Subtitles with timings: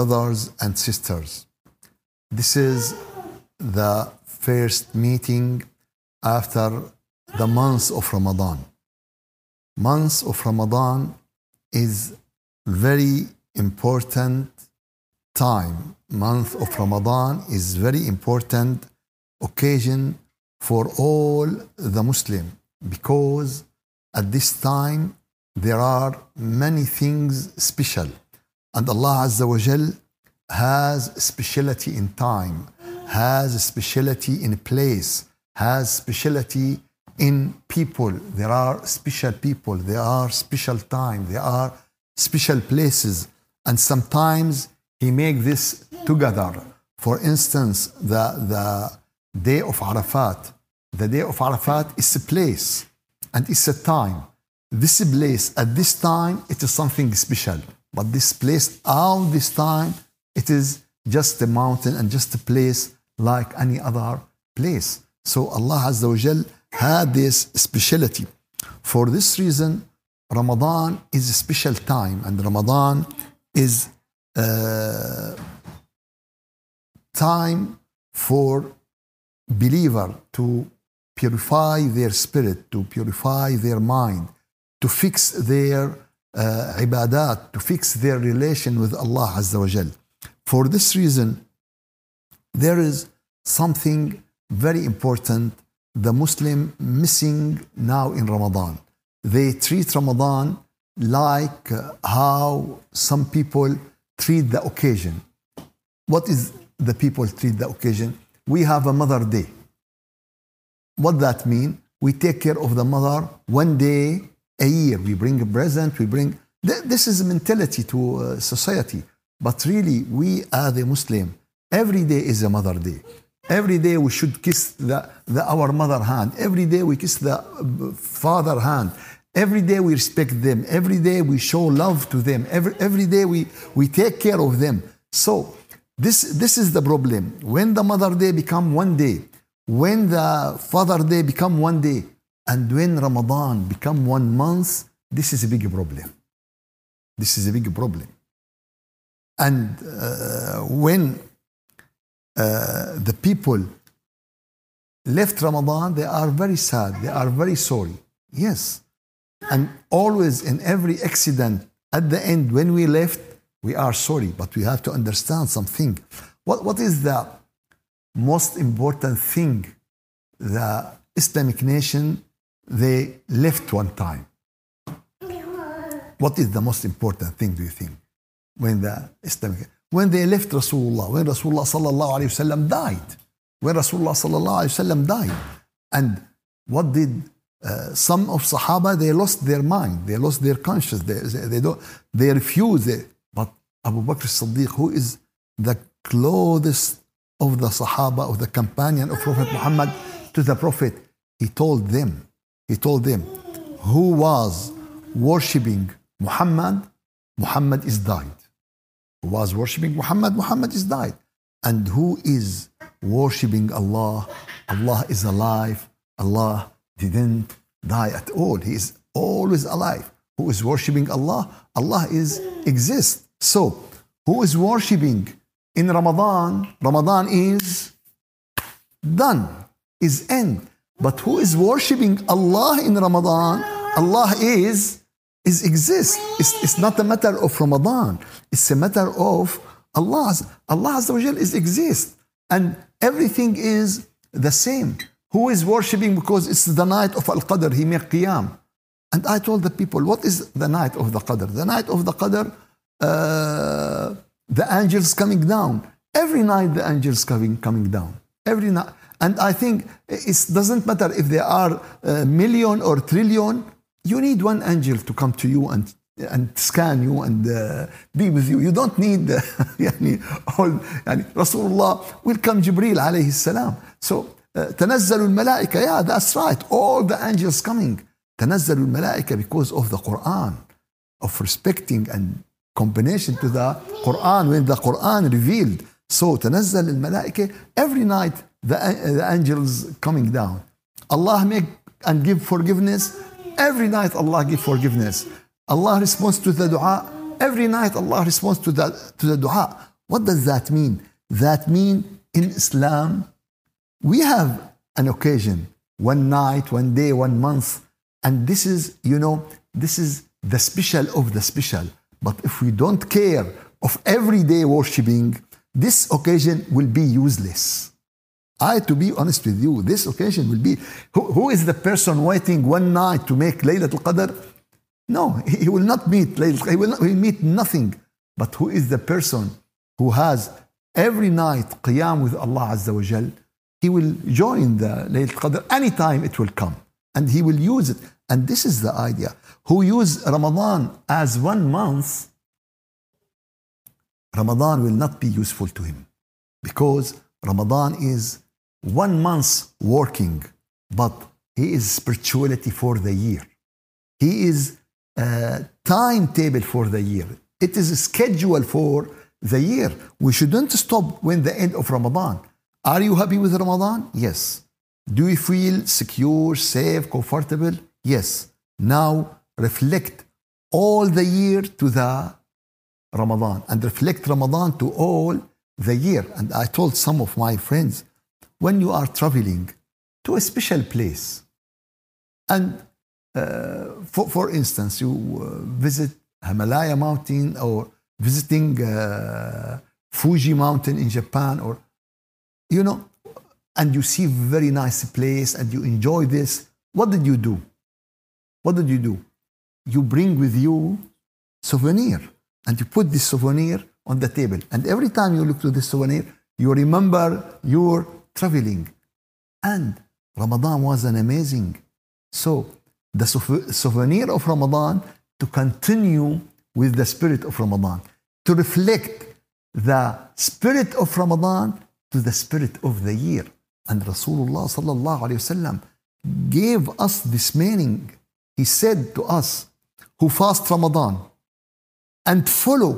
[0.00, 1.30] brothers and sisters.
[2.30, 2.94] This is
[3.58, 5.62] the first meeting
[6.38, 6.68] after
[7.40, 8.58] the month of Ramadan.
[9.76, 11.14] Month of Ramadan
[11.72, 12.16] is
[12.66, 13.16] very
[13.54, 14.48] important
[15.34, 15.96] time.
[16.28, 18.76] Month of Ramadan is very important
[19.48, 20.00] occasion
[20.68, 22.46] for all the Muslim
[22.94, 23.64] because
[24.18, 25.02] at this time
[25.66, 26.12] there are
[26.64, 27.32] many things
[27.70, 28.08] special
[28.74, 29.92] and Allah Azza wa Jal
[30.48, 32.68] has speciality in time
[33.06, 35.24] has speciality in place
[35.56, 36.78] has speciality
[37.18, 38.10] in people.
[38.10, 41.72] There are special people there are special time there are
[42.16, 43.28] special places.
[43.66, 44.68] And sometimes
[44.98, 46.52] he makes this together.
[46.98, 48.66] For instance the the
[49.48, 50.52] day of Arafat.
[50.92, 52.86] The day of Arafat is a place
[53.34, 54.22] and it's a time.
[54.70, 57.60] This place at this time it is something special
[57.92, 59.94] but this place all this time
[60.34, 64.20] it is just a mountain and just a place like any other
[64.56, 65.00] place.
[65.24, 68.26] So allah azza wa Jal had this speciality.
[68.82, 69.70] For this reason
[70.32, 73.06] ramadan is a special time and ramadan
[73.54, 73.88] is
[74.36, 75.34] uh,
[77.12, 77.78] time
[78.14, 78.72] for
[79.48, 80.70] believer to
[81.16, 84.28] purify their spirit to purify their mind
[84.80, 85.98] to fix their
[86.34, 89.90] uh, ibadat, to fix their relation with Allah Azza wa Jal.
[90.46, 91.44] For this reason,
[92.54, 93.08] there is
[93.44, 95.52] something very important
[95.94, 98.78] the Muslim missing now in Ramadan.
[99.24, 100.58] They treat Ramadan
[100.96, 103.76] like uh, how some people
[104.18, 105.20] treat the occasion.
[106.06, 108.18] What is the people treat the occasion?
[108.46, 109.46] We have a Mother Day.
[110.96, 111.78] What that mean?
[112.00, 114.20] We take care of the mother one day
[114.60, 114.98] a year.
[114.98, 116.38] We bring a present, we bring.
[116.66, 119.02] Th- This is a mentality to uh, society.
[119.40, 121.34] But really, we are the Muslim.
[121.72, 123.00] Every day is a Mother Day.
[123.48, 126.32] Every day we should kiss the, the, our mother hand.
[126.38, 128.92] Every day we kiss the uh, father hand.
[129.34, 130.64] Every day we respect them.
[130.68, 132.46] Every day we show love to them.
[132.50, 134.82] Every, every day we, we take care of them.
[135.12, 135.56] So
[135.96, 137.38] this, this is the problem.
[137.42, 139.22] When the Mother Day become one day,
[139.66, 142.04] when the Father Day become one day,
[142.50, 146.12] and when Ramadan become one month, this is a big problem.
[147.16, 148.08] This is a big problem.
[149.38, 151.20] And uh, when
[152.36, 153.60] uh, the people
[155.06, 157.00] left Ramadan, they are very sad.
[157.02, 157.94] They are very sorry.
[158.32, 158.82] Yes.
[159.48, 163.20] And always in every accident, at the end, when we left,
[163.62, 164.32] we are sorry.
[164.36, 165.98] But we have to understand something.
[166.42, 167.28] What, what is the
[168.16, 169.72] most important thing
[170.40, 172.24] the Islamic nation
[172.70, 174.26] they left one time?
[176.18, 177.92] What is the most important thing, do you think?
[178.56, 183.16] When the Islamic when they left Rasulullah, when Rasulullah sallallahu alayhi wasallam died,
[183.58, 185.36] when Rasulullah sallallahu alayhi wasallam died,
[185.92, 186.24] and
[186.66, 187.22] what did
[187.62, 191.60] uh, some of Sahaba they lost their mind, they lost their conscience, they, they, they
[191.60, 191.80] don't,
[192.14, 193.08] they refused it.
[193.34, 193.50] But
[193.84, 195.18] Abu Bakr Siddiq, who is
[195.58, 197.00] the closest
[197.40, 199.90] of the Sahaba of the companion of Prophet Muhammad
[200.34, 200.94] to the Prophet,
[201.40, 202.28] he told them,
[202.70, 203.20] he told them,
[203.90, 204.72] who was
[205.14, 205.84] worshipping
[206.26, 206.76] Muhammad,
[207.36, 208.40] Muhammad is died
[209.22, 211.14] who was worshipping Muhammad, Muhammad is died.
[211.62, 212.70] And who is
[213.02, 214.28] worshipping Allah,
[214.68, 215.88] Allah is alive.
[216.18, 217.54] Allah didn't
[217.86, 218.56] die at all.
[218.56, 220.10] He is always alive.
[220.38, 223.28] Who is worshipping Allah, Allah is exists.
[223.40, 223.84] So,
[224.24, 225.28] who is worshipping
[225.74, 227.92] in Ramadan, Ramadan is
[229.04, 229.48] done,
[230.00, 230.66] is end.
[231.00, 233.64] But who is worshipping Allah in Ramadan,
[233.96, 235.00] Allah is
[235.44, 236.18] is exist.
[236.38, 238.18] It's, it's not a matter of Ramadan.
[238.52, 239.58] It's a matter of
[239.94, 240.34] Allah.
[240.68, 242.16] Allah Azza wa is exist.
[242.50, 244.98] And everything is the same.
[245.32, 248.58] Who is worshipping because it's the night of Al-Qadr, he made Qiyam.
[249.12, 251.52] And I told the people, what is the night of the Qadr?
[251.52, 252.52] The night of the Qadr,
[253.00, 254.14] uh,
[254.48, 255.86] the angels coming down.
[256.14, 258.20] Every night the angels coming, coming down.
[258.44, 258.92] Every night.
[259.21, 263.63] And I think it doesn't matter if there are a million or trillion,
[264.03, 268.29] you need one angel to come to you and and scan you and uh, be
[268.29, 268.59] with you.
[268.59, 269.41] You don't need uh,
[269.79, 270.21] يعني
[270.57, 273.75] all يعني رسول الله welcome Jibril عليه السلام.
[274.01, 274.25] So
[274.57, 277.99] uh, تنزل الملائكة yeah that's right all the angels coming
[278.37, 280.53] تنزل الملائكة because of the Quran
[281.21, 282.43] of respecting and
[282.75, 283.75] combination to the
[284.05, 285.83] Quran when the Quran revealed.
[286.09, 288.76] So تنزل الملائكة every night the,
[289.18, 290.62] the angels coming down.
[291.08, 291.64] Allah make
[292.06, 293.20] and give forgiveness
[293.60, 295.26] Every night Allah give forgiveness.
[295.68, 297.04] Allah responds to the dua.
[297.38, 298.86] Every night Allah responds to the,
[299.18, 299.76] to the dua.
[300.06, 301.02] What does that mean?
[301.28, 303.28] That mean in Islam,
[304.02, 305.66] we have an occasion,
[305.98, 307.84] one night, one day, one month,
[308.22, 311.84] and this is, you know, this is the special of the special.
[312.22, 313.46] But if we don't care
[313.82, 315.38] of everyday worshipping,
[315.74, 317.89] this occasion will be useless.
[318.60, 320.76] I, to be honest with you, this occasion will be
[321.14, 324.34] who, who is the person waiting one night to make Laylatul Qadr?
[325.08, 327.94] No, he will not meet Laylatul He will, not, he will meet nothing.
[328.36, 329.50] But who is the person
[329.98, 330.50] who has
[330.94, 333.30] every night qiyam with Allah Azza wa Jal?
[333.80, 336.76] He will join the Laylatul Qadr anytime it will come.
[337.14, 337.98] And he will use it.
[338.28, 339.34] And this is the idea.
[339.64, 342.30] Who use Ramadan as one month
[344.36, 346.06] Ramadan will not be useful to him
[346.62, 348.39] because Ramadan is
[348.82, 350.44] one month working,
[350.94, 351.12] but
[351.56, 353.42] he is spirituality for the year.
[354.18, 354.78] He is
[355.16, 357.26] a timetable for the year.
[357.60, 359.10] It is a schedule for
[359.42, 359.92] the year.
[360.18, 362.40] We shouldn't stop when the end of Ramadan.
[362.84, 364.10] Are you happy with Ramadan?
[364.14, 364.62] Yes.
[365.12, 367.72] Do you feel secure, safe, comfortable?
[368.04, 368.52] Yes.
[368.78, 370.24] Now reflect
[370.70, 372.34] all the year to the
[373.12, 375.38] Ramadan and reflect Ramadan to all
[375.76, 376.24] the year.
[376.36, 378.04] And I told some of my friends,
[378.60, 379.68] when you are traveling
[380.24, 381.42] to a special place,
[382.48, 382.80] and
[383.34, 386.10] uh, for, for instance, you uh, visit
[386.46, 389.78] Himalaya mountain or visiting uh,
[390.12, 391.78] Fuji mountain in Japan, or
[392.68, 393.08] you know,
[393.76, 397.60] and you see very nice place and you enjoy this, what did you do?
[398.62, 399.24] What did you do?
[399.86, 400.98] You bring with you
[401.62, 402.20] souvenir
[402.66, 404.58] and you put this souvenir on the table.
[404.70, 406.24] And every time you look to this souvenir,
[406.58, 408.06] you remember your
[408.40, 408.82] traveling.
[409.74, 409.90] And
[410.42, 411.70] Ramadan was an amazing.
[412.42, 412.52] So
[413.20, 413.26] the
[413.82, 414.94] souvenir of Ramadan
[415.40, 416.28] to continue
[416.80, 417.98] with the spirit of Ramadan,
[418.46, 419.16] to reflect
[419.88, 420.02] the
[420.48, 421.66] spirit of Ramadan
[422.12, 423.46] to the spirit of the year.
[423.88, 425.76] And Rasulullah sallallahu alayhi wasallam
[426.60, 427.94] gave us this meaning.
[428.56, 429.48] He said to us,
[430.18, 431.14] who fast Ramadan
[432.26, 432.92] and follow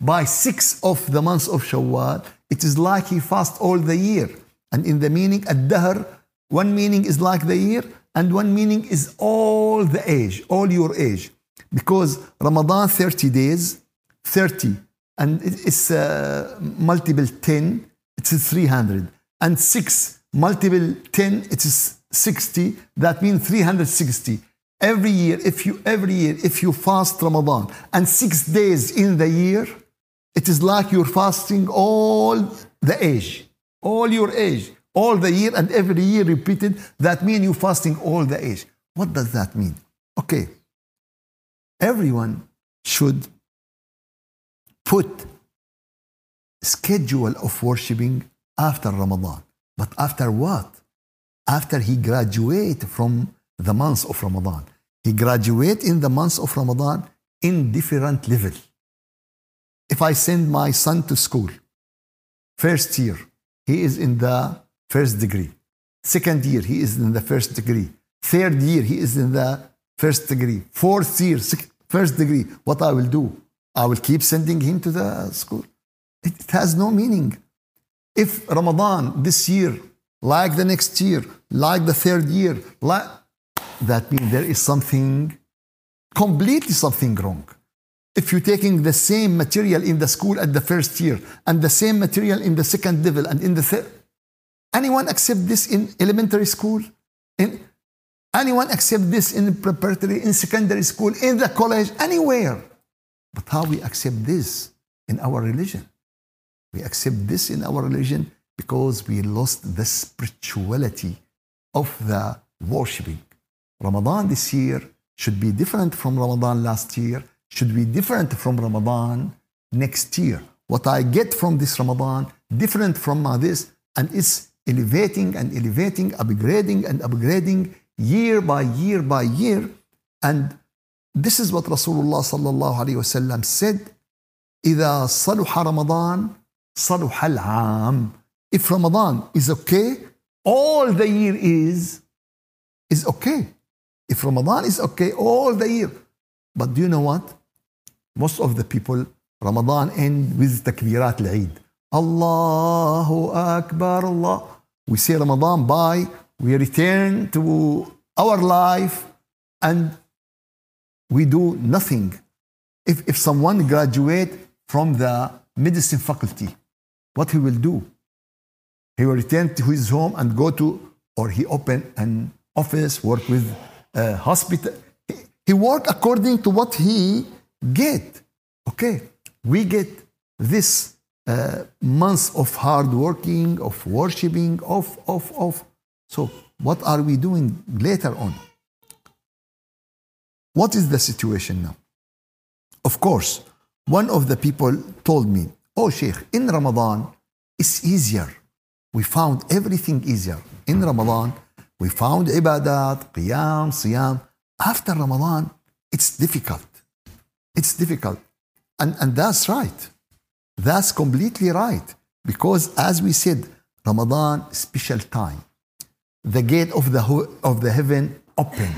[0.00, 2.24] by six of the months of Shawwal,
[2.54, 4.28] it is like he fast all the year.
[4.72, 6.06] And in the meaning, ad-dahr,
[6.48, 7.84] one meaning is like the year,
[8.14, 11.30] and one meaning is all the age, all your age.
[11.72, 13.80] Because Ramadan 30 days,
[14.24, 14.76] 30,
[15.18, 19.08] and it's uh, multiple 10, it's 300.
[19.40, 24.40] And 6 multiple 10, it is 60, that means 360.
[24.80, 29.28] Every year, if you every year, if you fast Ramadan and six days in the
[29.28, 29.66] year,
[30.36, 32.36] it is like you're fasting all
[32.80, 33.47] the age,
[33.82, 36.78] all your age, all the year, and every year repeated.
[36.98, 38.66] That means you're fasting all the age.
[38.94, 39.74] What does that mean?
[40.18, 40.48] Okay.
[41.80, 42.48] Everyone
[42.84, 43.26] should
[44.84, 45.26] put
[46.62, 48.28] schedule of worshiping
[48.58, 49.42] after Ramadan.
[49.76, 50.74] But after what?
[51.46, 54.64] After he graduate from the months of Ramadan.
[55.04, 57.08] He graduate in the months of Ramadan
[57.42, 58.52] in different level.
[59.88, 61.48] If I send my son to school,
[62.56, 63.18] first year,
[63.68, 64.38] he is in the
[64.94, 65.50] first degree.
[66.02, 67.88] Second year, he is in the first degree.
[68.32, 69.50] Third year, he is in the
[70.02, 70.60] first degree.
[70.84, 71.38] Fourth year,
[71.96, 72.44] first degree.
[72.68, 73.24] What I will do?
[73.82, 75.08] I will keep sending him to the
[75.42, 75.64] school.
[76.28, 77.28] It has no meaning.
[78.24, 79.72] If Ramadan this year,
[80.34, 81.22] like the next year,
[81.66, 83.08] like the third year, like
[83.90, 85.38] that means there is something,
[86.14, 87.44] completely something wrong.
[88.18, 91.70] If you're taking the same material in the school at the first year and the
[91.70, 93.86] same material in the second level and in the third,
[94.74, 96.82] anyone accept this in elementary school?
[97.38, 97.60] In,
[98.34, 102.60] anyone accept this in preparatory, in secondary school, in the college, anywhere?
[103.32, 104.72] But how we accept this
[105.06, 105.88] in our religion?
[106.72, 111.14] We accept this in our religion because we lost the spirituality
[111.72, 113.20] of the worshiping.
[113.80, 114.82] Ramadan this year
[115.14, 119.33] should be different from Ramadan last year, should be different from Ramadan
[119.71, 120.41] next year.
[120.67, 126.85] What I get from this Ramadan, different from this, and it's elevating and elevating, upgrading
[126.89, 129.69] and upgrading year by year by year.
[130.23, 130.57] And
[131.13, 133.79] this is what Rasulullah sallallahu alayhi wasallam said,
[134.65, 136.29] إذا صلح رمضان
[136.75, 138.11] صلح العام.
[138.51, 139.97] If Ramadan is okay,
[140.45, 142.01] all the year is
[142.89, 143.47] is okay.
[144.07, 145.91] If Ramadan is okay all the year.
[146.55, 147.33] But do you know what?
[148.18, 149.06] Most of the people,
[149.40, 151.54] Ramadan end with takbirat al-Eid.
[151.94, 154.42] Allahu Akbar Allah.
[154.88, 156.04] We say Ramadan by,
[156.40, 157.40] we return to
[158.16, 159.06] our life
[159.62, 159.96] and
[161.08, 162.12] we do nothing.
[162.84, 164.32] If, if someone graduate
[164.68, 166.48] from the medicine faculty.
[167.14, 167.84] What he will do?
[168.96, 170.66] He will return to his home and go to,
[171.16, 173.46] or he open an office, work with
[173.94, 174.74] a hospital.
[175.46, 177.26] He work according to what he
[177.72, 178.22] get.
[178.68, 179.02] Okay,
[179.44, 179.88] we get
[180.38, 180.94] this
[181.26, 185.64] uh, months of hard working, of worshiping, of, of, of.
[186.08, 186.30] So
[186.62, 188.34] what are we doing later on?
[190.54, 191.76] What is the situation now?
[192.84, 193.42] Of course,
[193.86, 194.72] one of the people
[195.04, 197.06] told me, Oh, Sheikh, in Ramadan,
[197.58, 198.28] it's easier.
[198.92, 200.38] We found everything easier.
[200.66, 201.32] In Ramadan,
[201.78, 204.20] we found ibadat, qiyam, siyam.
[204.58, 205.50] After Ramadan,
[205.92, 206.67] it's difficult.
[207.58, 208.20] It's difficult.
[208.78, 209.80] And, and that's right.
[210.56, 211.88] That's completely right.
[212.24, 213.40] Because as we said,
[213.84, 215.40] Ramadan, special time.
[216.22, 217.02] The gate of the,
[217.42, 218.02] of the heaven
[218.36, 218.72] open.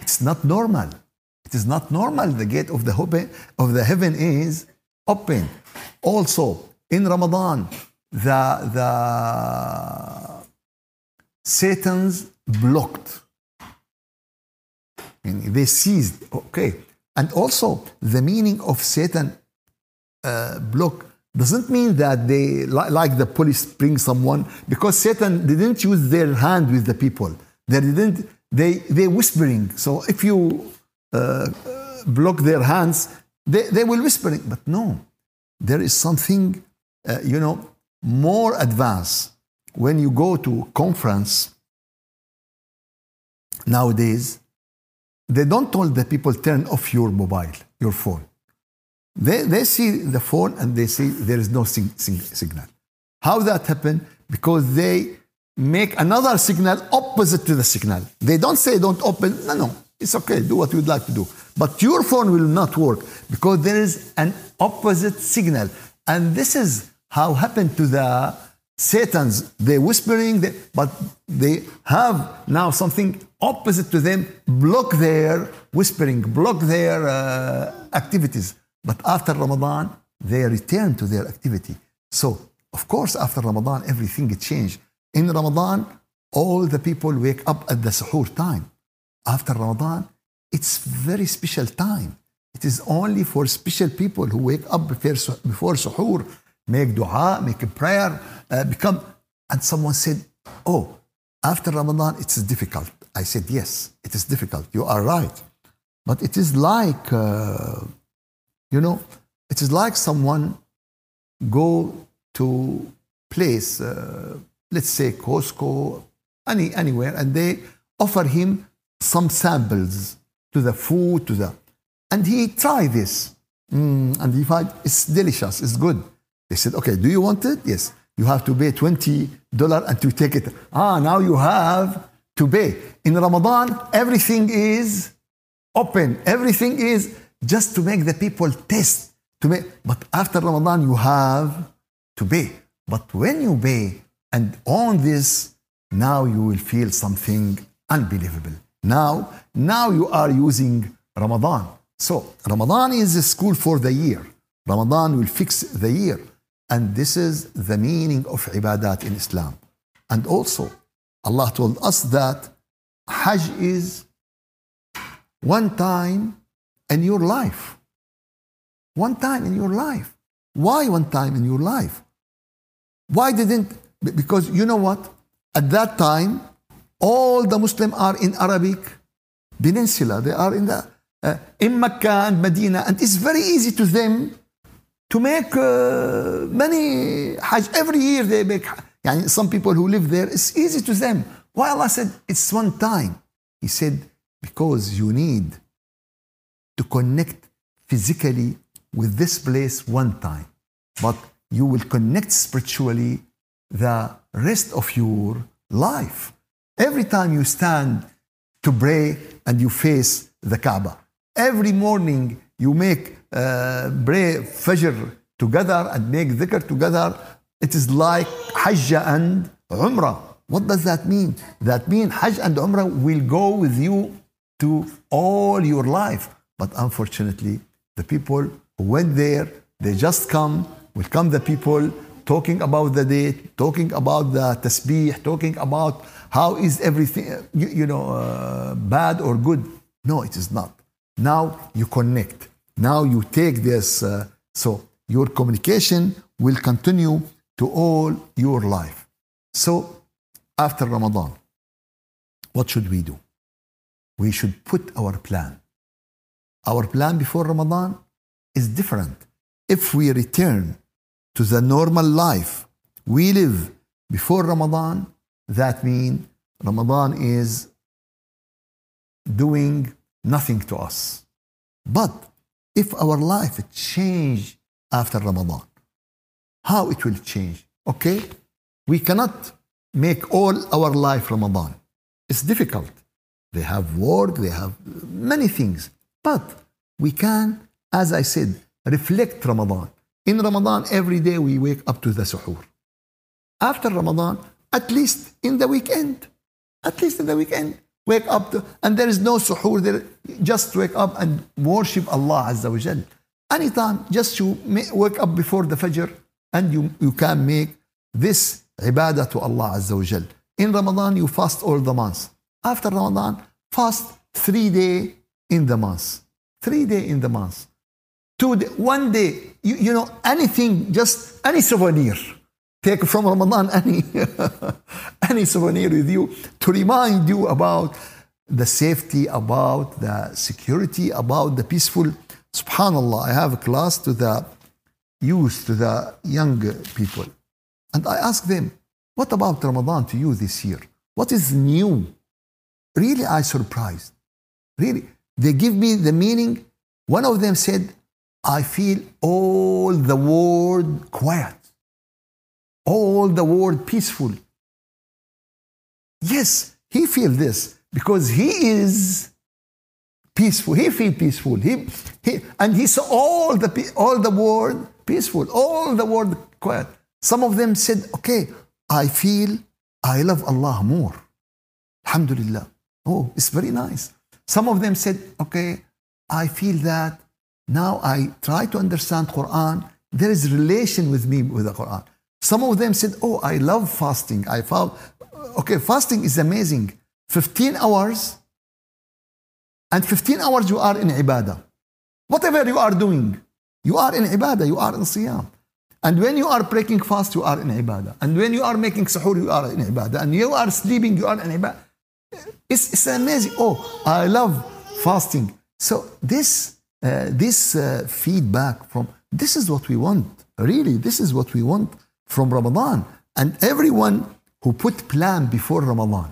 [0.00, 0.88] It's not normal.
[1.44, 2.28] It is not normal.
[2.42, 2.94] The gate of the,
[3.58, 4.66] of the heaven is
[5.06, 5.46] open.
[6.00, 6.44] Also,
[6.90, 7.68] in Ramadan,
[8.10, 8.40] the,
[8.76, 8.88] the
[11.44, 13.20] Satan's blocked.
[15.22, 16.32] And they seized.
[16.32, 16.70] Okay.
[17.14, 19.36] And also, the meaning of Satan
[20.24, 26.10] uh, block doesn't mean that they, like the police bring someone, because Satan didn't use
[26.10, 27.34] their hand with the people.
[27.68, 29.70] They didn't, they, they whispering.
[29.76, 30.72] So if you
[31.12, 31.48] uh,
[32.06, 33.08] block their hands,
[33.46, 34.48] they, they will whisper it.
[34.48, 35.00] But no,
[35.60, 36.62] there is something,
[37.08, 37.70] uh, you know,
[38.02, 39.32] more advanced.
[39.74, 41.54] When you go to conference
[43.66, 44.38] nowadays,
[45.34, 48.24] they don't tell the people turn off your mobile, your phone.
[49.14, 52.64] They, they see the phone and they see there is no sing, sing, signal.
[53.20, 54.06] How that happen?
[54.30, 55.16] Because they
[55.56, 58.02] make another signal opposite to the signal.
[58.20, 59.46] They don't say don't open.
[59.46, 59.76] No, no.
[60.00, 61.26] It's okay, do what you'd like to do.
[61.56, 65.68] But your phone will not work because there is an opposite signal.
[66.06, 68.34] And this is how happened to the
[68.76, 69.52] Satans.
[69.54, 70.90] They're whispering, they, but
[71.28, 78.54] they have now something opposite to them, block their whispering, block their uh, activities.
[78.84, 79.90] But after Ramadan,
[80.24, 81.76] they return to their activity.
[82.10, 82.38] So,
[82.72, 84.80] of course, after Ramadan, everything changed.
[85.14, 85.86] In Ramadan,
[86.32, 88.72] all the people wake up at the suhoor time
[89.26, 90.08] after Ramadan,
[90.50, 92.16] it's very special time.
[92.54, 96.26] It is only for special people who wake up before, before suhoor,
[96.66, 99.00] make dua, make a prayer, uh, become.
[99.50, 100.24] And someone said,
[100.66, 100.98] Oh,
[101.44, 102.90] after Ramadan, it's difficult.
[103.14, 104.66] I said, Yes, it is difficult.
[104.72, 105.42] You are right.
[106.04, 107.80] But it is like, uh,
[108.70, 109.00] you know,
[109.50, 110.58] it is like someone
[111.50, 111.94] go
[112.34, 112.92] to
[113.30, 114.38] place, uh,
[114.70, 116.02] let's say Costco,
[116.48, 117.60] any, anywhere, and they
[117.98, 118.66] offer him
[119.00, 120.16] some samples
[120.52, 121.52] to the food, to the,
[122.10, 123.34] and he try this.
[123.72, 126.02] Mm, and he find it's delicious, it's good.
[126.52, 127.60] They said, okay, do you want it?
[127.64, 127.94] Yes.
[128.18, 130.54] You have to pay $20 and to take it.
[130.70, 132.76] Ah, now you have to pay.
[133.06, 135.12] In Ramadan, everything is
[135.74, 136.20] open.
[136.26, 139.12] Everything is just to make the people taste.
[139.40, 141.72] To make, but after Ramadan, you have
[142.18, 142.52] to pay.
[142.86, 145.54] But when you pay and on this,
[145.90, 148.56] now you will feel something unbelievable.
[148.82, 151.66] Now, now you are using Ramadan.
[151.98, 154.22] So Ramadan is a school for the year.
[154.66, 156.20] Ramadan will fix the year.
[156.70, 159.58] And this is the meaning of ibadat in Islam.
[160.08, 160.70] And also,
[161.24, 162.48] Allah told us that
[163.08, 164.04] Hajj is
[165.40, 166.36] one time
[166.90, 167.78] in your life.
[168.94, 170.14] One time in your life.
[170.54, 172.02] Why one time in your life?
[173.08, 175.12] Why didn't, because you know what?
[175.54, 176.40] At that time,
[177.00, 178.78] all the Muslims are in Arabic
[179.60, 180.20] Peninsula.
[180.20, 180.86] They are in the
[181.22, 184.34] uh, in Mecca and Medina, and it's very easy to them
[185.12, 188.24] to make uh, many Hajj every year.
[188.24, 188.66] They make.
[189.04, 191.24] Yani some people who live there, it's easy to them.
[191.52, 193.20] Why Allah said it's one time?
[193.60, 193.98] He said
[194.40, 195.52] because you need
[196.78, 197.44] to connect
[197.86, 198.56] physically
[198.94, 200.46] with this place one time,
[201.02, 201.16] but
[201.50, 203.20] you will connect spiritually
[203.70, 206.32] the rest of your life.
[206.78, 208.06] Every time you stand
[208.62, 210.96] to pray and you face the Kaaba,
[211.36, 217.16] every morning you make uh, pray Fajr together and make dhikr together,
[217.60, 220.18] it is like Hajj and Umrah.
[220.46, 221.34] What does that mean?
[221.60, 224.14] That means Hajj and Umrah will go with you
[224.60, 226.28] to all your life.
[226.58, 227.60] But unfortunately,
[227.96, 228.42] the people
[228.76, 229.48] who went there,
[229.80, 231.90] they just come, will come the people
[232.24, 237.86] talking about the date, talking about the tasbih, talking about how is everything, you, you
[237.86, 239.64] know, uh, bad or good?
[240.04, 240.81] No, it is not.
[241.16, 242.48] Now you connect.
[242.76, 244.02] Now you take this.
[244.02, 247.20] Uh, so your communication will continue
[247.58, 249.06] to all your life.
[249.54, 250.02] So,
[250.58, 251.32] after Ramadan,
[252.52, 253.18] what should we do?
[254.18, 255.60] We should put our plan.
[256.66, 257.98] Our plan before Ramadan
[258.54, 259.16] is different.
[259.68, 260.76] If we return
[261.34, 262.66] to the normal life
[263.06, 263.70] we live
[264.10, 265.06] before Ramadan,
[265.48, 266.26] that means
[266.62, 267.68] Ramadan is
[269.36, 269.92] doing
[270.24, 271.24] nothing to us.
[271.84, 272.12] But
[272.74, 274.58] if our life change
[274.92, 275.62] after Ramadan,
[276.64, 277.66] how it will change?
[277.86, 278.22] Okay,
[278.86, 279.52] we cannot
[279.92, 281.74] make all our life Ramadan.
[282.28, 282.90] It's difficult.
[283.52, 284.72] They have work, they have
[285.12, 285.90] many things.
[286.22, 286.42] But
[286.98, 289.90] we can, as I said, reflect Ramadan.
[290.24, 292.64] In Ramadan, every day we wake up to the suhoor.
[293.60, 294.38] After Ramadan,
[294.72, 296.26] at least in the weekend,
[296.84, 300.02] at least in the weekend, wake up to, and there is no suhoor there.
[300.42, 303.02] Just wake up and worship Allah Azza wa Jal.
[303.50, 304.58] Anytime, just you
[304.92, 306.10] wake up before the Fajr
[306.52, 307.70] and you, you can make
[308.14, 310.22] this ibadah to Allah Azza wa Jal.
[310.58, 312.30] In Ramadan, you fast all the months.
[312.64, 315.14] After Ramadan, fast three day
[315.50, 316.22] in the month.
[316.60, 317.66] Three day in the month.
[318.38, 322.16] Two day, one day, you, you know, anything, just any souvenir.
[322.82, 324.02] Take from Ramadan any,
[325.28, 327.96] any souvenir with you to remind you about
[328.48, 332.12] the safety, about the security, about the peaceful.
[332.54, 334.44] Subhanallah, I have a class to the
[335.20, 336.60] youth, to the young
[336.94, 337.26] people.
[337.94, 338.72] And I ask them,
[339.14, 340.80] what about Ramadan to you this year?
[341.14, 342.06] What is new?
[342.96, 344.12] Really, I surprised.
[344.78, 345.04] Really.
[345.36, 346.64] They give me the meaning.
[347.06, 347.92] One of them said,
[348.44, 351.54] I feel all the world quiet,
[352.84, 354.32] all the world peaceful.
[356.20, 359.30] Yes, he feels this because he is
[360.34, 360.74] peaceful.
[360.74, 361.56] He feel peaceful.
[361.56, 361.86] He,
[362.22, 366.86] he, and he saw all the, all the world peaceful, all the world quiet.
[367.20, 368.48] Some of them said, okay,
[368.88, 369.58] I feel
[370.04, 371.14] I love Allah more.
[372.06, 372.68] Alhamdulillah.
[373.06, 374.12] Oh, it's very nice.
[374.46, 375.82] Some of them said, okay,
[376.28, 377.20] I feel that
[377.68, 379.88] now I try to understand Quran.
[380.10, 382.04] There is relation with me with the Quran.
[382.42, 384.44] Some of them said, oh, I love fasting.
[384.48, 384.90] I found,
[385.60, 386.98] okay, fasting is amazing.
[387.28, 388.36] 15 hours,
[389.92, 391.62] and 15 hours you are in ibadah.
[392.26, 393.40] Whatever you are doing,
[393.84, 395.46] you are in ibadah, you are in siyam.
[396.02, 398.16] And when you are breaking fast, you are in ibadah.
[398.20, 400.22] And when you are making suhoor, you are in ibadah.
[400.22, 401.76] And you are sleeping, you are in ibadah.
[402.68, 403.52] It's, it's amazing.
[403.56, 404.66] Oh, I love
[405.04, 405.56] fasting.
[405.78, 410.26] So this, uh, this uh, feedback from, this is what we want.
[410.58, 411.92] Really, this is what we want
[412.32, 413.04] from Ramadan.
[413.36, 414.16] And everyone
[414.62, 416.30] who put plan before Ramadan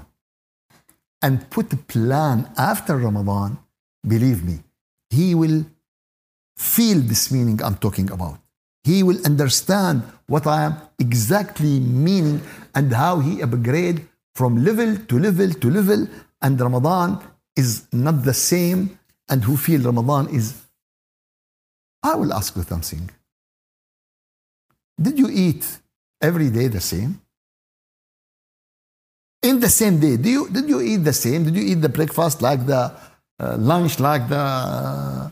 [1.22, 3.58] and put plan after Ramadan,
[4.06, 4.56] believe me,
[5.10, 5.64] he will
[6.56, 8.38] feel this meaning I'm talking about.
[8.84, 12.40] He will understand what I am exactly meaning
[12.74, 16.06] and how he upgrade from level to level to level
[16.40, 17.18] and Ramadan
[17.56, 20.54] is not the same and who feel Ramadan is
[22.02, 23.10] I will ask you something.
[24.98, 25.79] Did you eat
[26.20, 27.20] every day the same?
[29.42, 31.44] In the same day, do you, did you eat the same?
[31.44, 32.92] Did you eat the breakfast like the
[33.38, 34.36] uh, lunch, like the.
[34.36, 35.30] Uh,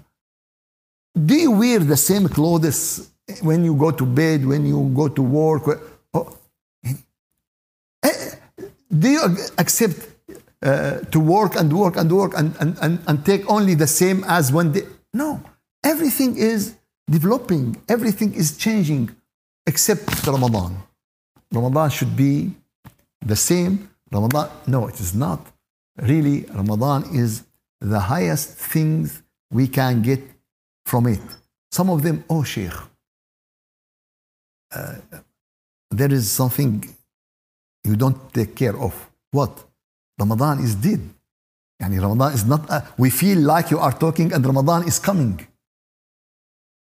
[1.27, 3.11] do you wear the same clothes
[3.42, 5.83] when you go to bed, when you go to work?
[6.14, 6.38] Oh,
[8.03, 8.31] eh,
[8.96, 9.20] do you
[9.59, 9.96] accept
[10.62, 14.24] uh, to work and work and work and, and, and, and take only the same
[14.27, 14.87] as one day?
[15.12, 15.42] No.
[15.85, 16.77] Everything is
[17.11, 19.14] developing, everything is changing
[19.70, 20.72] except Ramadan.
[21.59, 22.35] Ramadan should be
[23.33, 23.72] the same.
[24.11, 25.40] Ramadan, no, it is not.
[26.11, 27.31] Really, Ramadan is
[27.81, 29.22] the highest things
[29.59, 30.22] we can get
[30.90, 31.26] from it.
[31.70, 32.78] Some of them, oh, Sheikh,
[34.74, 34.96] uh,
[35.90, 36.72] there is something
[37.85, 38.92] you don't take care of.
[39.31, 39.52] What?
[40.18, 41.02] Ramadan is dead.
[41.81, 45.46] Yani Ramadan is not, uh, we feel like you are talking and Ramadan is coming.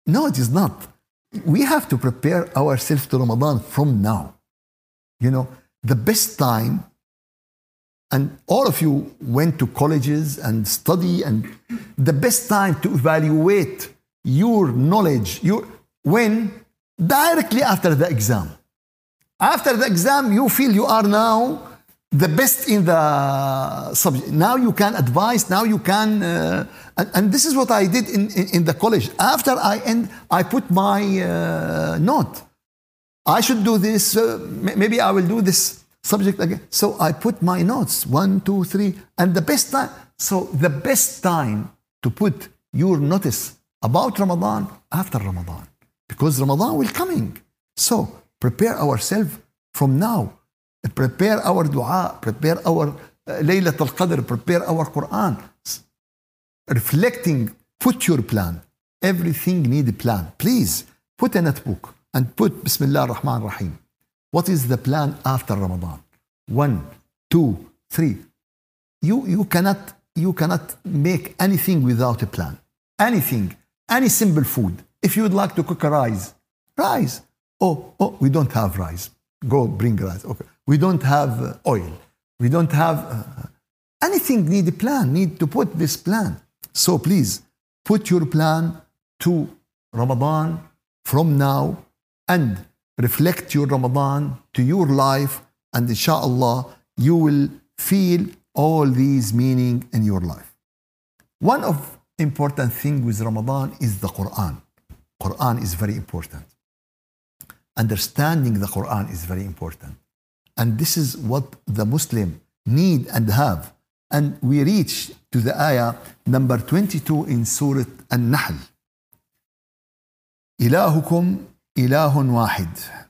[0.07, 0.75] No, it is not.
[1.45, 4.35] We have to prepare ourselves to Ramadan from now.
[5.21, 5.49] You know,
[5.83, 6.85] the best time,
[8.11, 11.49] and all of you went to colleges and study, and
[11.97, 13.93] the best time to evaluate
[14.25, 15.67] your knowledge, your,
[16.03, 16.65] when
[17.05, 18.51] directly after the exam.
[19.41, 21.78] After the exam, you feel you are now
[22.11, 24.29] the best in the subject.
[24.33, 26.67] Now you can advise, now you can, uh,
[26.97, 29.11] and, and, this is what I did in, in, in, the college.
[29.19, 32.43] After I end, I put my uh, note.
[33.27, 36.61] I should do this, uh, maybe I will do this subject again.
[36.71, 39.91] So I put my notes, one, two, three, and the best time.
[40.17, 41.71] So the best time
[42.03, 45.69] to put your notice about Ramadan after Ramadan.
[46.09, 47.39] because Ramadan will coming.
[47.77, 49.39] So prepare ourselves
[49.73, 50.38] from now.
[50.95, 55.37] Prepare our dua, prepare our uh, Laylat al-Qadr, prepare our Quran.
[56.69, 58.61] Reflecting, put your plan.
[59.03, 60.33] Everything need a plan.
[60.39, 60.85] Please
[61.17, 63.79] put a notebook and put Bismillah ar-Rahman rahim
[64.31, 66.01] What is the plan after Ramadan?
[66.49, 66.87] One,
[67.31, 68.19] two, three.
[69.03, 72.59] You, you, cannot, you cannot make anything without a plan.
[72.99, 73.57] Anything,
[73.89, 74.83] any simple food.
[75.03, 76.35] If you would like to cook a rice,
[76.77, 77.23] rice.
[77.61, 79.11] Oh, oh, we don't have rice.
[79.47, 80.25] Go bring rice.
[80.25, 80.45] Okay.
[80.71, 81.93] We don't have uh, oil.
[82.39, 83.47] We don't have uh,
[84.09, 84.41] anything.
[84.55, 85.05] Need a plan.
[85.19, 86.31] Need to put this plan.
[86.85, 87.31] So please
[87.91, 88.63] put your plan
[89.25, 89.33] to
[90.01, 90.61] Ramadan
[91.11, 91.63] from now
[92.29, 92.49] and
[92.99, 94.21] reflect your Ramadan
[94.53, 95.41] to your life,
[95.73, 96.57] and inshallah,
[96.99, 100.51] you will feel all these meaning in your life.
[101.39, 104.61] One of important thing with Ramadan is the Quran.
[105.23, 106.45] Quran is very important.
[107.77, 109.97] Understanding the Quran is very important.
[110.58, 113.74] And this is what the Muslim need and have.
[114.12, 118.56] And we reach to the ayah number 22 in Surah An-Nahl.
[120.62, 121.46] إلهكم
[121.78, 123.04] إله واحد.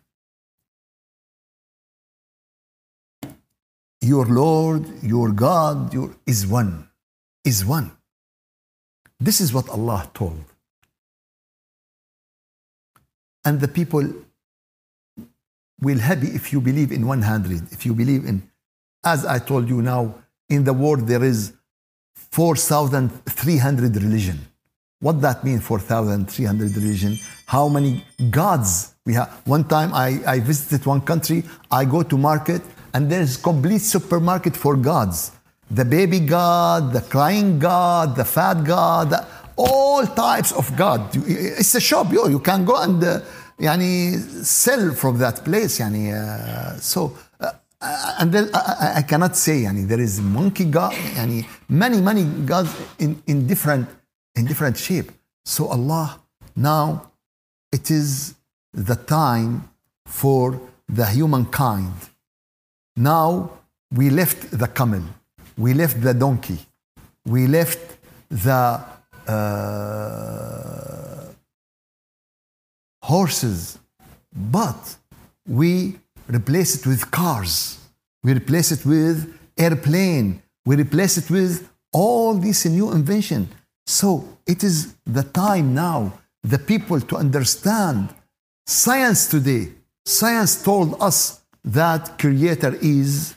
[4.02, 6.89] Your Lord, your God, your is one.
[7.46, 7.91] Is one.
[9.19, 10.43] This is what Allah told.
[13.46, 14.04] And the people
[15.81, 18.43] will happy if you believe in 100, if you believe in,
[19.05, 20.14] as I told you now,
[20.49, 21.53] in the world there is
[22.14, 24.38] 4,300 religion.
[25.01, 27.17] What that mean 4,300 religion?
[27.47, 29.31] How many gods we have?
[29.45, 32.62] One time I, I visited one country, I go to market
[32.93, 35.33] and there's complete supermarket for gods.
[35.71, 41.11] The baby god, the crying god, the fat god, all types of god.
[41.14, 42.27] It's a shop, yo.
[42.27, 43.21] You can go and uh,
[43.60, 47.52] يعني sell from that place يعني uh, so uh,
[48.19, 52.69] and then I, I cannot say يعني there is monkey god يعني many many gods
[53.00, 53.86] in, in different
[54.38, 55.12] in different shape
[55.46, 56.19] so Allah
[56.56, 57.12] now
[57.72, 58.34] it is
[58.74, 59.69] the time
[60.06, 61.93] for the humankind
[62.96, 63.50] now
[63.91, 65.04] we left the camel
[65.58, 66.60] we left the donkey
[67.26, 67.98] we left
[68.30, 68.82] the
[69.28, 71.07] uh,
[73.09, 73.79] horses,
[74.55, 74.97] but
[75.47, 77.79] we replace it with cars.
[78.23, 79.16] We replace it with
[79.57, 80.42] airplane.
[80.66, 83.49] We replace it with all this new invention.
[83.87, 84.09] So
[84.47, 88.14] it is the time now, the people to understand
[88.66, 89.73] science today.
[90.05, 93.37] Science told us that creator is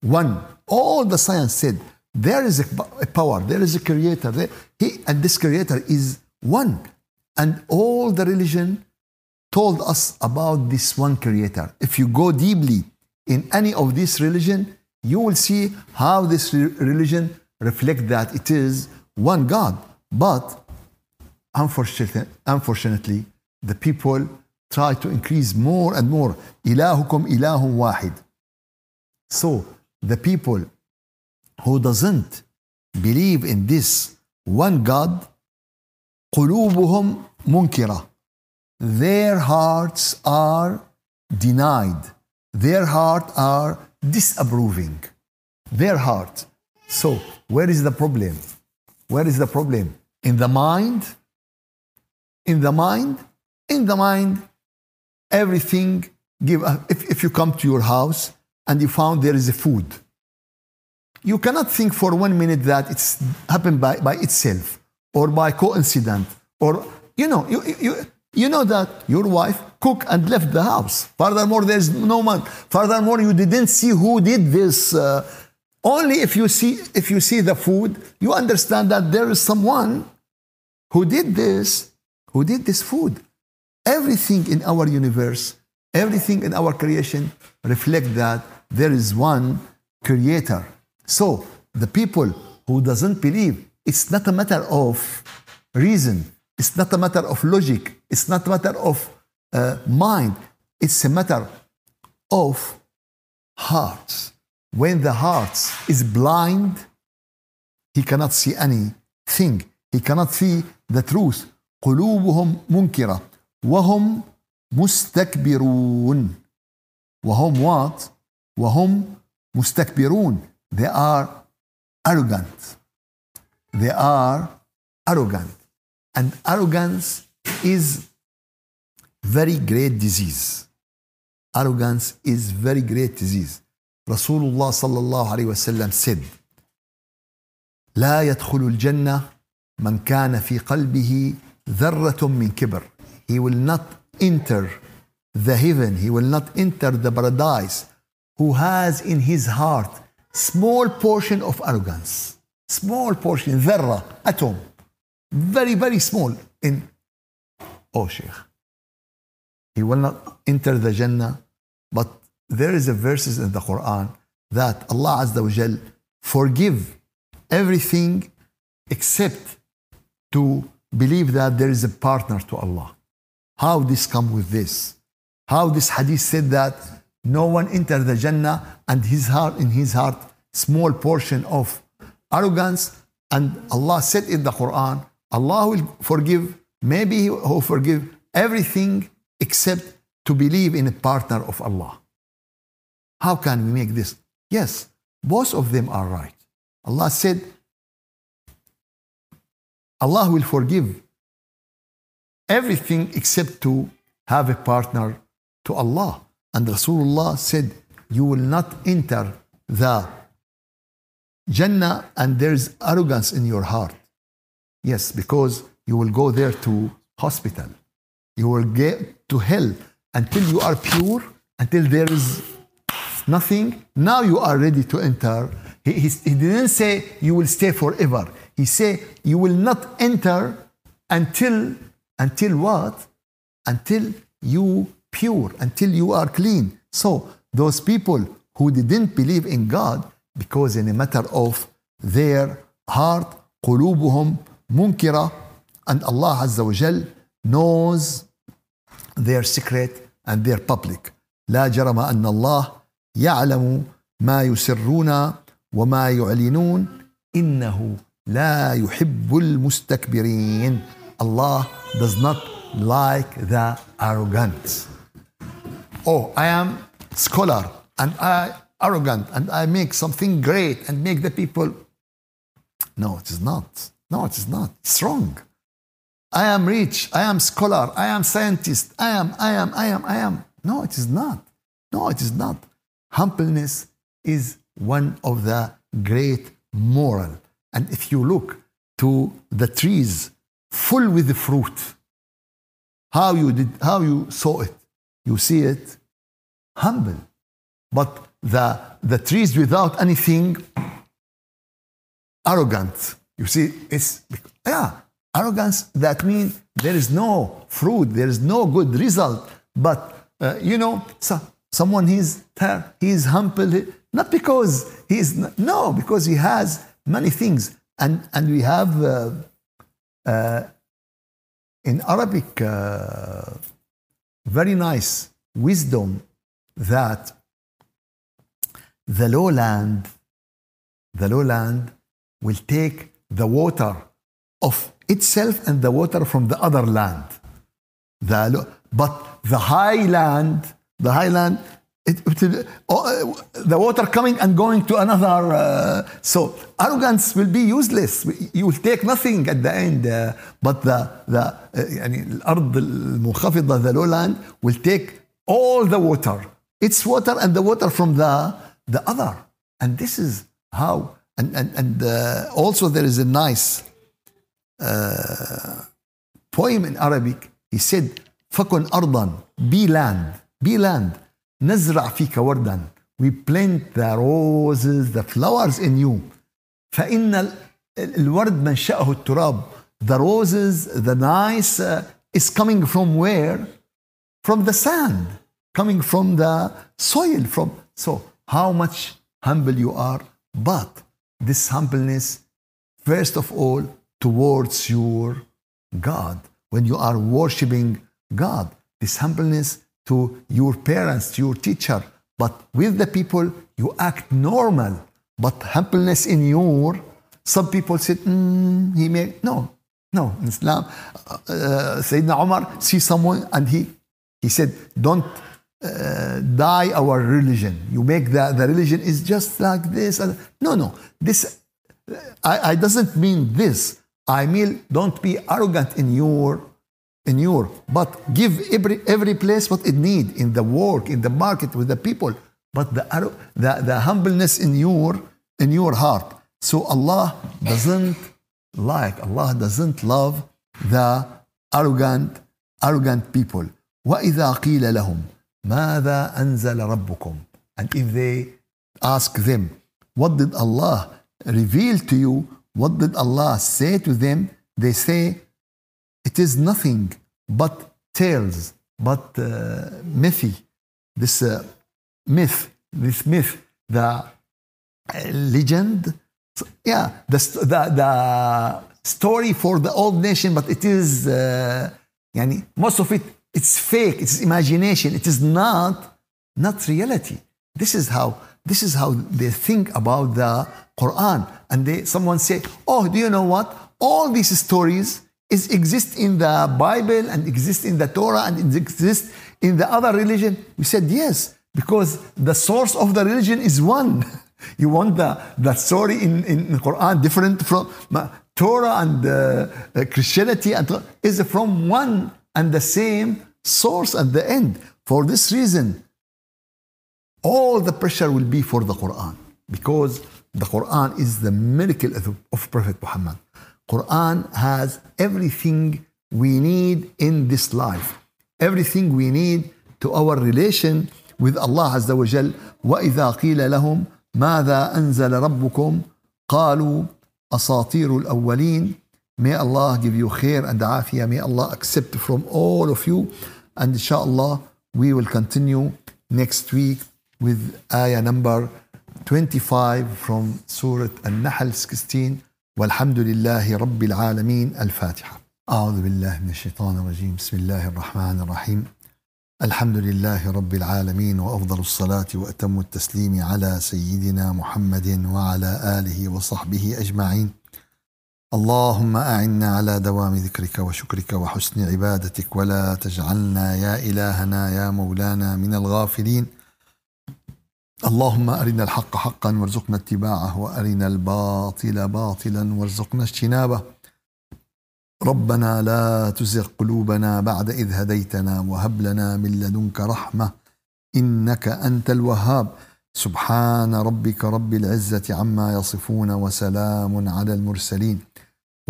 [0.00, 0.42] one.
[0.66, 1.78] All the science said
[2.12, 4.48] there is a, power, there is a creator, there,
[4.80, 6.80] he, and this creator is one.
[7.36, 8.84] And all the religion
[9.51, 11.73] told us about this one creator.
[11.79, 12.83] If you go deeply
[13.25, 18.89] in any of this religion, you will see how this religion reflect that it is
[19.15, 19.77] one God.
[20.11, 20.63] But
[21.55, 23.25] unfortunately, unfortunately,
[23.61, 24.27] the people
[24.69, 26.35] try to increase more and more.
[26.65, 28.13] Ilahukum ilahum wahid.
[29.29, 29.65] So
[30.01, 30.61] the people
[31.63, 32.43] who doesn't
[33.01, 35.25] believe in this one God,
[36.35, 38.07] قلوبهم منكره
[38.82, 40.82] their hearts are
[41.38, 42.02] denied.
[42.52, 43.78] Their heart are
[44.16, 44.98] disapproving.
[45.70, 46.44] Their heart.
[46.88, 48.36] So, where is the problem?
[49.06, 49.94] Where is the problem?
[50.24, 51.06] In the mind?
[52.44, 53.18] In the mind?
[53.68, 54.42] In the mind,
[55.30, 56.10] everything
[56.44, 58.32] give if, if you come to your house
[58.66, 59.86] and you found there is a food
[61.24, 64.80] you cannot think for one minute that it's happened by, by itself
[65.14, 66.28] or by coincidence
[66.60, 66.84] or
[67.16, 67.94] you know you, you,
[68.34, 71.08] you know that your wife cooked and left the house.
[71.18, 72.42] Furthermore, there's no man.
[72.42, 74.94] Furthermore, you didn't see who did this.
[74.94, 75.24] Uh,
[75.84, 80.08] only if you see if you see the food, you understand that there is someone
[80.92, 81.90] who did this,
[82.32, 83.20] who did this food.
[83.84, 85.56] Everything in our universe,
[85.92, 87.32] everything in our creation
[87.64, 89.58] reflect that there is one
[90.04, 90.64] creator.
[91.06, 92.28] So the people
[92.66, 94.96] who doesn't believe, it's not a matter of
[95.74, 96.31] reason.
[96.61, 98.01] It's not a matter of logic.
[98.09, 98.97] It's not a matter of
[99.53, 100.35] uh, mind.
[100.79, 101.47] It's a matter
[102.31, 102.79] of
[103.57, 104.33] hearts.
[104.75, 105.57] When the heart
[105.87, 106.75] is blind,
[107.93, 109.63] he cannot see anything.
[109.91, 111.45] He cannot see the truth.
[111.81, 113.21] قلوبهم منكرة
[113.65, 114.23] وهم
[114.71, 116.35] مستكبرون
[117.25, 118.09] وهم what?
[118.59, 119.15] وهم
[119.55, 121.29] مستكبرون They are
[122.07, 122.77] arrogant.
[123.73, 124.49] They are
[125.07, 125.55] arrogant.
[126.15, 127.27] And arrogance
[127.63, 128.07] is
[129.23, 130.67] very great disease.
[131.55, 133.61] Arrogance is very great disease.
[134.09, 136.19] Rasulullah sallallahu alayhi wasallam said,
[137.95, 139.21] لا يدخل الجنة
[139.81, 141.33] من كان في قلبه
[141.69, 142.83] ذرة من كبر.
[143.27, 143.81] He will not
[144.19, 144.69] enter
[145.33, 147.85] the heaven, he will not enter the paradise
[148.37, 149.91] who has in his heart
[150.33, 152.37] small portion of arrogance.
[152.69, 154.55] Small portion, ذرة, atom.
[155.32, 156.88] Very, very small in,
[157.94, 158.30] oh Sheikh.
[159.74, 161.42] He will not enter the Jannah,
[161.90, 162.08] but
[162.50, 164.10] there is a verses in the Quran
[164.50, 165.78] that Allah Azza wa Jal
[166.20, 166.98] forgive
[167.50, 168.30] everything
[168.90, 169.56] except
[170.32, 172.94] to believe that there is a partner to Allah.
[173.56, 174.96] How this come with this?
[175.48, 176.76] How this hadith said that
[177.24, 180.18] no one enter the Jannah and his heart in his heart
[180.52, 181.82] small portion of
[182.30, 189.08] arrogance and Allah said in the Quran Allah will forgive maybe he will forgive everything
[189.40, 189.84] except
[190.26, 192.00] to believe in a partner of Allah.
[193.20, 194.16] How can we make this?
[194.50, 194.88] Yes,
[195.22, 196.34] both of them are right.
[196.84, 197.40] Allah said,
[200.00, 201.00] Allah will forgive
[202.48, 203.90] everything except to
[204.26, 205.16] have a partner
[205.64, 206.20] to Allah.
[206.52, 207.70] And Rasulullah said,
[208.10, 209.32] You will not enter
[209.68, 210.08] the
[211.48, 213.94] Jannah and there's arrogance in your heart.
[214.83, 217.69] Yes, because you will go there to hospital.
[218.35, 219.73] You will get to hell
[220.13, 221.23] until you are pure,
[221.59, 222.41] until there is
[223.27, 223.85] nothing.
[223.95, 225.49] Now you are ready to enter.
[225.83, 228.31] He, he, he didn't say you will stay forever.
[228.55, 230.57] He said you will not enter
[231.09, 231.75] until
[232.19, 233.07] until what?
[233.65, 236.79] Until you pure, until you are clean.
[236.91, 238.21] So those people
[238.55, 241.67] who didn't believe in God because in a matter of
[241.99, 244.37] their heart, قلوبهم
[244.71, 245.31] منكرة,
[245.87, 247.03] and Allah Azza wa Jal
[247.43, 248.25] knows
[249.15, 251.13] their secret and their public.
[251.49, 252.71] لا جرم أن الله
[253.15, 253.85] يعلم
[254.21, 255.33] ما يسرون
[255.75, 256.87] وما يعلنون
[257.35, 260.81] إنه لا يحب المستكبرين.
[261.19, 261.67] Allah
[261.99, 262.37] does not
[262.75, 264.87] like the arrogant.
[266.05, 266.77] Oh, I am
[267.15, 271.73] scholar and I arrogant and I make something great and make the people.
[272.95, 273.90] No, it is not.
[274.12, 274.70] No, it is not.
[274.80, 275.38] It's wrong.
[276.30, 277.08] I am rich.
[277.14, 277.84] I am scholar.
[277.96, 278.92] I am scientist.
[278.98, 280.44] I am, I am, I am, I am.
[280.62, 281.38] No, it is not.
[281.94, 282.58] No, it is not.
[283.10, 283.74] Humbleness
[284.22, 285.72] is one of the
[286.10, 287.32] great moral.
[287.72, 288.48] And if you look
[288.98, 290.30] to the trees
[290.70, 291.78] full with the fruit,
[293.12, 294.74] how you did, how you saw it,
[295.24, 295.96] you see it
[296.76, 297.20] humble.
[297.90, 298.10] But
[298.42, 300.56] the, the trees without anything
[302.46, 303.16] arrogant.
[303.42, 304.22] You see, it's
[304.64, 305.00] yeah,
[305.36, 305.90] arrogance.
[305.94, 309.50] That means there is no fruit, there is no good result.
[309.74, 309.98] But
[310.40, 311.40] uh, you know, so,
[311.72, 312.44] someone he's
[313.00, 319.02] he's humble, not because he's no, because he has many things, and and we have
[319.02, 319.30] uh,
[320.24, 320.62] uh,
[321.82, 323.54] in Arabic uh,
[324.46, 326.22] very nice wisdom
[326.76, 327.32] that
[329.08, 330.08] the lowland,
[331.12, 331.90] the lowland
[332.40, 333.95] will take the water
[334.61, 337.25] of itself and the water from the other land.
[338.21, 341.59] The, but the highland, the highland,
[342.07, 345.53] it, it, uh, the water coming and going to another.
[345.53, 348.25] Uh, so arrogance will be useless.
[348.53, 350.07] You will take nothing at the end.
[350.07, 350.31] Uh,
[350.61, 356.45] but the the uh, يعني الأرض المنخفضة, the lowland, will take all the water,
[356.79, 358.55] its water and the water from the
[358.87, 359.35] the other.
[359.81, 361.17] And this is how.
[361.37, 363.83] And and and uh, also there is a nice
[364.79, 365.85] uh,
[366.51, 367.49] poem in Arabic.
[367.71, 369.29] He said, "فكن أرضا,
[369.69, 370.33] be land,
[370.63, 371.11] be land."
[371.61, 372.79] نزرع فيك وردا
[373.21, 376.21] we plant the roses the flowers in you
[376.91, 377.51] فإن
[377.97, 379.61] الورد منشأه التراب
[380.03, 383.67] the roses the nice uh, is coming from where
[384.43, 385.27] from the sand
[385.73, 390.21] coming from the soil from so how much humble you are
[390.53, 391.01] but
[391.42, 392.40] this humbleness
[393.04, 393.82] first of all
[394.20, 395.42] towards your
[396.00, 398.00] God when you are worshiping
[398.34, 398.70] God
[399.02, 402.02] this humbleness to your parents, to your teacher.
[402.38, 404.94] But with the people, you act normal.
[405.36, 407.00] But humbleness in your,
[407.44, 409.70] some people said, mm, he may, no,
[410.12, 410.36] no.
[410.40, 410.84] In Islam,
[411.26, 413.90] uh, uh, Sayyidina Umar see someone and he,
[414.40, 415.24] he said, don't
[415.83, 417.75] uh, die our religion.
[417.91, 420.19] You make the, the religion is just like this.
[420.61, 420.93] No, no.
[421.19, 421.59] This,
[422.43, 424.01] I, I doesn't mean this.
[424.27, 426.61] I mean, don't be arrogant in your
[427.27, 431.29] in your but give every every place what it need in the work in the
[431.29, 432.33] market with the people
[432.73, 433.03] but the
[433.63, 435.21] the, the humbleness in your
[435.59, 436.27] in your heart
[436.61, 438.15] so allah doesn't
[438.93, 440.35] like allah doesn't love
[440.89, 441.09] the
[441.73, 442.31] arrogant
[442.81, 443.65] arrogant people
[444.07, 445.21] واذا قيل لهم
[445.65, 447.35] ماذا انزل ربكم
[447.81, 448.45] and if they
[449.01, 449.69] ask them
[450.15, 451.09] what did allah
[451.45, 455.41] reveal to you what did allah say to them they say
[456.25, 457.13] it is nothing
[457.47, 457.73] but
[458.13, 458.73] tales,
[459.07, 459.45] but uh,
[460.23, 460.53] mythy.
[461.15, 461.63] This uh,
[462.37, 462.57] myth,
[462.91, 463.51] this myth,
[463.89, 464.23] the uh,
[465.55, 466.13] legend.
[466.57, 467.39] So, yeah, the,
[467.73, 468.11] the, the
[469.03, 471.89] story for the old nation, but it is, uh,
[472.35, 473.23] yani, most of it,
[473.54, 476.18] it's fake, it's imagination, it is not,
[476.56, 477.38] not reality.
[477.74, 481.48] This is how, this is how they think about the Quran.
[481.70, 483.94] And they, someone say, oh, do you know what?
[483.98, 489.30] All these stories, is exist in the Bible and exist in the Torah and exist
[489.60, 490.56] in the other religion?
[490.78, 494.24] We said yes, because the source of the religion is one.
[494.78, 497.92] you want the, the story in, in Quran different from
[498.56, 500.88] Torah and uh, Christianity and
[501.22, 503.29] is from one and the same
[503.63, 504.79] source at the end.
[505.05, 506.03] For this reason,
[507.43, 509.35] all the pressure will be for the Quran
[509.69, 510.21] because
[510.53, 513.37] the Quran is the miracle of, of Prophet Muhammad.
[513.89, 518.19] Quran has everything we need in this life,
[518.59, 519.69] everything we need
[520.01, 522.53] to our relation with Allah Azza wa Jal.
[522.83, 524.05] وإذا قيل لهم
[524.35, 526.01] ماذا أنزل ربكم
[526.49, 527.03] قالوا
[527.53, 528.93] أساطير الأولين
[529.38, 531.28] May Allah give you khair and afiyah.
[531.28, 533.32] May Allah accept from all of you.
[533.76, 534.60] And inshallah,
[534.94, 535.92] we will continue
[536.30, 536.98] next week
[537.40, 538.68] with ayah number
[539.24, 542.40] 25 from Surah An-Nahl 16.
[542.78, 545.40] والحمد لله رب العالمين الفاتحة
[545.70, 548.84] أعوذ بالله من الشيطان الرجيم بسم الله الرحمن الرحيم
[549.62, 557.50] الحمد لله رب العالمين وأفضل الصلاة وأتم التسليم على سيدنا محمد وعلى آله وصحبه أجمعين
[558.54, 565.74] اللهم أعنا على دوام ذكرك وشكرك وحسن عبادتك ولا تجعلنا يا إلهنا يا مولانا من
[565.74, 566.46] الغافلين.
[568.04, 573.82] اللهم أرنا الحق حقا وارزقنا اتباعه وأرنا الباطل باطلا وارزقنا اجتنابه.
[575.22, 580.50] ربنا لا تزغ قلوبنا بعد إذ هديتنا وهب لنا من لدنك رحمة
[581.16, 582.66] إنك أنت الوهاب.
[583.14, 588.31] سبحان ربك رب العزة عما يصفون وسلام على المرسلين.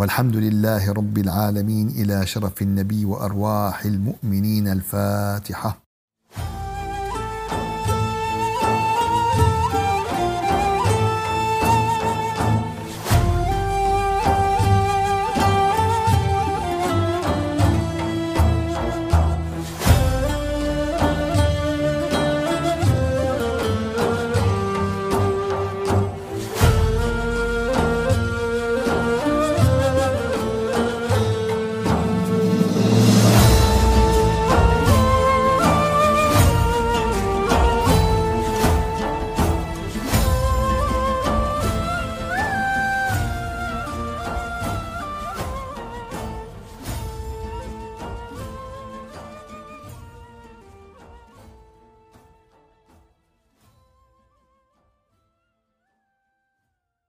[0.03, 5.82] والحمد لله رب العالمين إلى شرف النبي وأرواح المؤمنين الفاتحة.